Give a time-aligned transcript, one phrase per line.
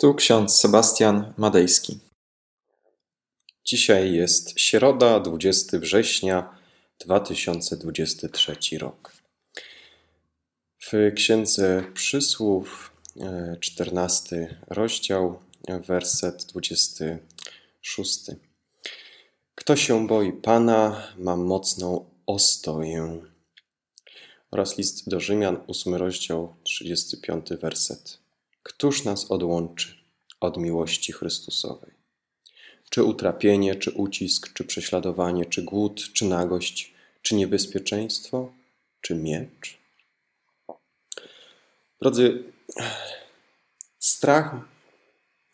[0.00, 1.98] Tu ksiądz Sebastian Madejski.
[3.64, 6.58] Dzisiaj jest środa, 20 września
[6.98, 9.12] 2023 rok.
[10.80, 12.92] W księdze przysłów,
[13.60, 15.38] 14 rozdział,
[15.86, 18.20] werset 26.
[19.54, 23.22] Kto się boi Pana, ma mocną ostoję.
[24.50, 28.27] Oraz list do Rzymian, 8 rozdział, 35 werset.
[28.68, 29.94] Któż nas odłączy
[30.40, 31.90] od miłości Chrystusowej?
[32.90, 38.52] Czy utrapienie, czy ucisk, czy prześladowanie, czy głód, czy nagość, czy niebezpieczeństwo,
[39.00, 39.78] czy miecz?
[42.00, 42.44] Drodzy,
[43.98, 44.56] strach,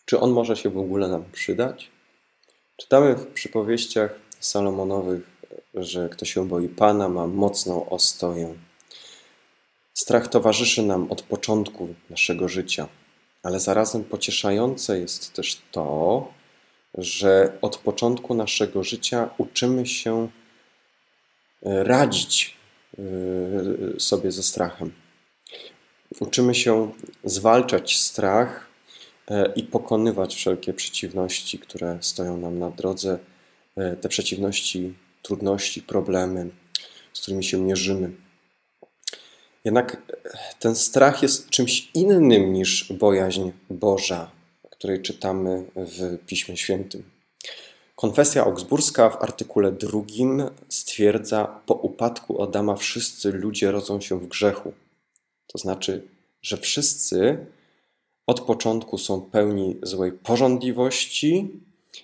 [0.05, 1.91] czy on może się w ogóle nam przydać?
[2.77, 5.23] Czytamy w przypowieściach Salomonowych,
[5.75, 8.55] że kto się boi Pana, ma mocną ostoję.
[9.95, 12.89] Strach towarzyszy nam od początku naszego życia
[13.45, 16.29] ale zarazem pocieszające jest też to,
[16.99, 20.29] że od początku naszego życia uczymy się
[21.63, 22.57] e, radzić
[22.99, 23.03] e,
[24.01, 24.93] sobie ze strachem.
[26.21, 26.93] Uczymy się
[27.25, 28.67] zwalczać strach
[29.31, 33.19] e, i pokonywać wszelkie przeciwności, które stoją nam na drodze,
[34.01, 36.51] te przeciwności, trudności, problemy,
[37.13, 38.24] z którymi się mierzymy.
[39.65, 40.03] Jednak
[40.59, 44.31] ten strach jest czymś innym niż bojaźń Boża,
[44.71, 47.03] której czytamy w Piśmie Świętym.
[47.97, 54.73] Konfesja augsburska w artykule drugim stwierdza, po upadku Adama wszyscy ludzie rodzą się w grzechu.
[55.47, 56.09] To znaczy,
[56.43, 57.47] że wszyscy
[58.27, 61.61] od początku są pełni złej porządliwości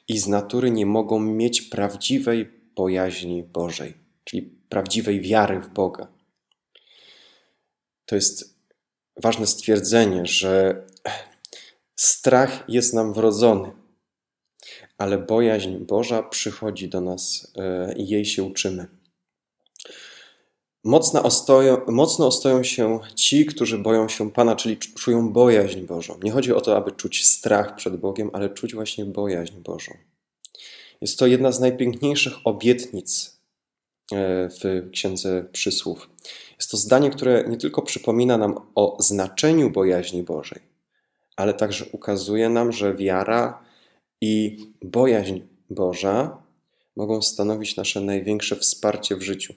[0.09, 3.95] i z natury nie mogą mieć prawdziwej bojaźni Bożej,
[4.25, 6.20] czyli prawdziwej wiary w Boga.
[8.11, 8.55] To jest
[9.17, 10.85] ważne stwierdzenie, że
[11.97, 13.73] strach jest nam wrodzony,
[14.99, 18.87] ale bojaźń Boża przychodzi do nas e, i jej się uczymy.
[20.85, 26.19] Mocno ostoją, mocno ostoją się ci, którzy boją się Pana, czyli czują bojaźń Bożą.
[26.23, 29.93] Nie chodzi o to, aby czuć strach przed Bogiem, ale czuć właśnie bojaźń Bożą.
[31.01, 33.41] Jest to jedna z najpiękniejszych obietnic
[34.13, 36.09] e, w Księdze Przysłów.
[36.61, 40.61] Jest to zdanie, które nie tylko przypomina nam o znaczeniu bojaźni Bożej,
[41.37, 43.63] ale także ukazuje nam, że wiara
[44.21, 46.43] i bojaźń Boża
[46.97, 49.55] mogą stanowić nasze największe wsparcie w życiu.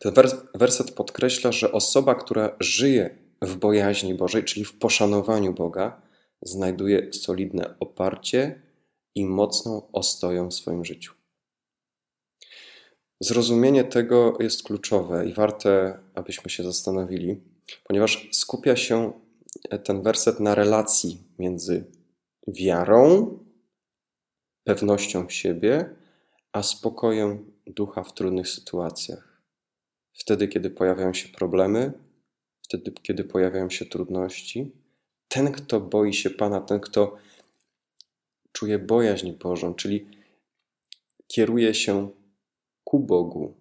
[0.00, 0.12] Ten
[0.54, 6.02] werset podkreśla, że osoba, która żyje w bojaźni Bożej, czyli w poszanowaniu Boga,
[6.42, 8.62] znajduje solidne oparcie
[9.14, 11.23] i mocną ostoję w swoim życiu.
[13.24, 17.40] Zrozumienie tego jest kluczowe i warte, abyśmy się zastanowili,
[17.84, 19.12] ponieważ skupia się
[19.84, 21.84] ten werset na relacji między
[22.48, 23.38] wiarą,
[24.64, 25.94] pewnością siebie,
[26.52, 29.42] a spokojem ducha w trudnych sytuacjach.
[30.12, 31.92] Wtedy, kiedy pojawiają się problemy,
[32.62, 34.72] wtedy, kiedy pojawiają się trudności,
[35.28, 37.16] ten, kto boi się Pana, ten, kto
[38.52, 40.06] czuje bojaźń Bożą, czyli
[41.26, 42.10] kieruje się
[42.84, 43.54] ku Bogu,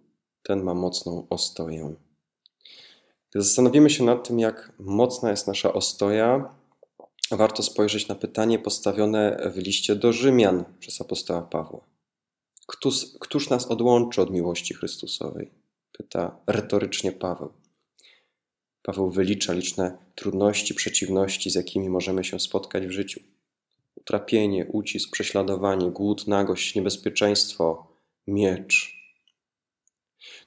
[0.43, 1.95] ten ma mocną ostoję.
[3.31, 6.55] Gdy zastanowimy się nad tym, jak mocna jest nasza ostoja,
[7.31, 11.85] warto spojrzeć na pytanie postawione w liście do Rzymian przez apostoła Pawła.
[12.67, 15.51] Któż, któż nas odłączy od miłości Chrystusowej?
[15.91, 17.49] Pyta retorycznie Paweł.
[18.83, 23.19] Paweł wylicza liczne trudności, przeciwności, z jakimi możemy się spotkać w życiu.
[23.95, 27.87] Utrapienie, ucisk, prześladowanie, głód, nagość, niebezpieczeństwo,
[28.27, 29.02] miecz,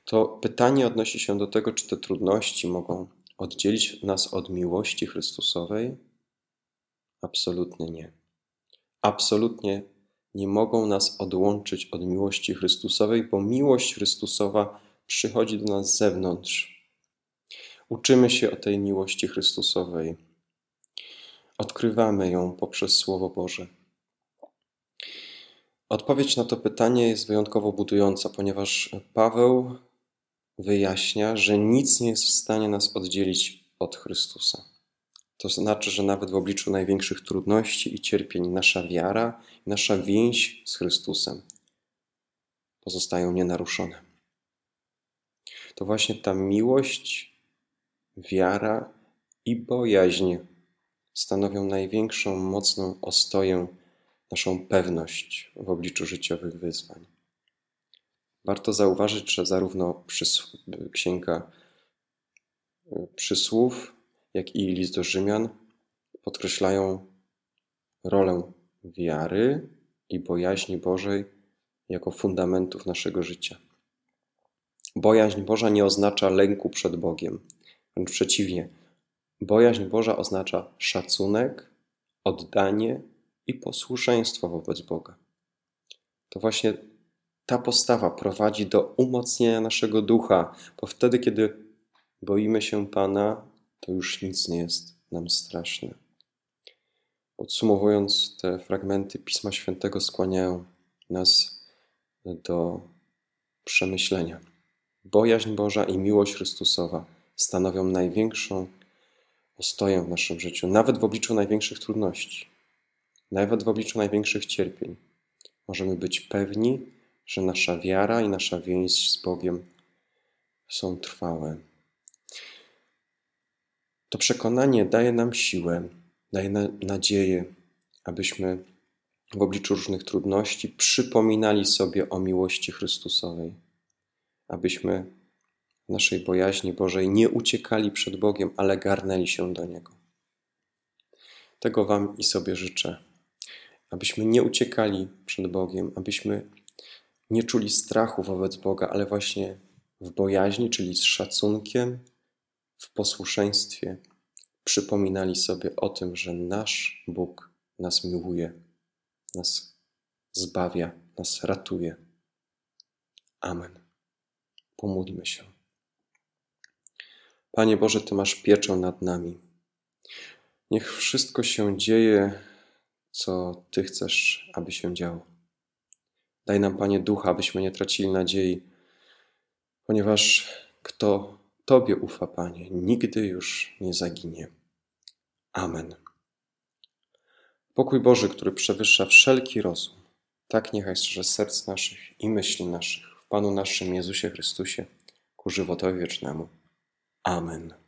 [0.07, 3.09] to pytanie odnosi się do tego, czy te trudności mogą
[3.39, 5.97] oddzielić nas od miłości Chrystusowej?
[7.23, 8.13] Absolutnie nie.
[9.03, 9.83] Absolutnie
[10.35, 16.87] nie mogą nas odłączyć od miłości Chrystusowej, bo miłość Chrystusowa przychodzi do nas z zewnątrz.
[17.89, 20.17] Uczymy się o tej miłości Chrystusowej.
[21.59, 23.67] Odkrywamy ją poprzez Słowo Boże.
[25.89, 29.86] Odpowiedź na to pytanie jest wyjątkowo budująca, ponieważ Paweł
[30.59, 34.65] wyjaśnia, że nic nie jest w stanie nas oddzielić od Chrystusa.
[35.39, 40.77] To znaczy, że nawet w obliczu największych trudności i cierpień nasza wiara nasza więź z
[40.77, 41.43] Chrystusem
[42.81, 44.03] pozostają nienaruszone.
[45.75, 47.35] To właśnie ta miłość,
[48.17, 48.93] wiara
[49.45, 50.37] i bojaźń
[51.15, 53.67] stanowią największą mocną ostoję,
[54.31, 57.16] naszą pewność w obliczu życiowych wyzwań.
[58.47, 60.05] Warto zauważyć, że zarówno
[60.93, 61.51] księga
[62.87, 63.97] y, przysłów,
[64.35, 65.49] jak i list do Rzymian
[66.23, 67.07] podkreślają
[68.05, 68.53] rolę
[68.85, 69.69] wiary
[70.09, 71.25] i bojaźni Bożej
[71.89, 73.57] jako fundamentów naszego życia.
[74.97, 77.39] Bojaźń Boża nie oznacza lęku przed Bogiem.
[77.95, 78.69] Wręcz przeciwnie,
[79.41, 81.71] bojaźń Boża oznacza szacunek,
[82.25, 83.01] oddanie
[83.47, 85.17] i posłuszeństwo wobec Boga.
[86.29, 86.75] To właśnie
[87.47, 91.57] ta postawa prowadzi do umocnienia naszego ducha, bo wtedy, kiedy
[92.23, 93.43] boimy się Pana,
[93.81, 95.95] to już nic nie jest nam straszne.
[97.37, 100.65] Podsumowując, te fragmenty Pisma Świętego skłaniają
[101.11, 101.61] nas
[102.25, 102.81] do
[103.65, 104.41] przemyślenia.
[105.05, 107.05] Bojaźń Boża i miłość Chrystusowa
[107.37, 108.67] stanowią największą
[109.59, 112.47] ostoję w naszym życiu, nawet w obliczu największych trudności,
[113.33, 114.97] nawet w obliczu największych cierpień.
[115.69, 116.96] Możemy być pewni,
[117.27, 119.65] że nasza wiara i nasza więź z Bogiem
[120.69, 121.57] są trwałe.
[124.09, 125.89] To przekonanie daje nam siłę,
[126.33, 127.45] daje na, nadzieję,
[128.05, 128.65] abyśmy
[129.35, 133.55] w obliczu różnych trudności przypominali sobie o miłości Chrystusowej,
[134.49, 135.05] abyśmy
[135.89, 139.93] w naszej bojaźni Bożej nie uciekali przed Bogiem, ale garnęli się do Niego.
[141.61, 143.05] Tego Wam i sobie życzę,
[143.91, 146.51] abyśmy nie uciekali przed Bogiem, abyśmy
[147.31, 149.61] nie czuli strachu wobec Boga, ale właśnie
[150.01, 151.99] w bojaźni, czyli z szacunkiem,
[152.79, 153.97] w posłuszeństwie,
[154.65, 158.53] przypominali sobie o tym, że nasz Bóg nas miłuje,
[159.35, 159.77] nas
[160.33, 161.97] zbawia, nas ratuje.
[163.41, 163.81] Amen.
[164.77, 165.45] Pomódlmy się.
[167.53, 169.39] Panie Boże, Ty masz pieczę nad nami.
[170.71, 172.43] Niech wszystko się dzieje,
[173.11, 175.36] co Ty chcesz, aby się działo.
[176.47, 178.63] Daj nam, Panie, ducha, abyśmy nie tracili nadziei,
[179.87, 180.49] ponieważ
[180.83, 184.49] kto Tobie ufa, Panie, nigdy już nie zaginie.
[185.53, 185.95] Amen.
[187.75, 189.95] Pokój Boży, który przewyższa wszelki rozum,
[190.49, 194.87] tak niechaj strzeże serc naszych i myśli naszych w Panu naszym Jezusie Chrystusie
[195.37, 196.49] ku żywotowi wiecznemu.
[197.25, 197.86] Amen.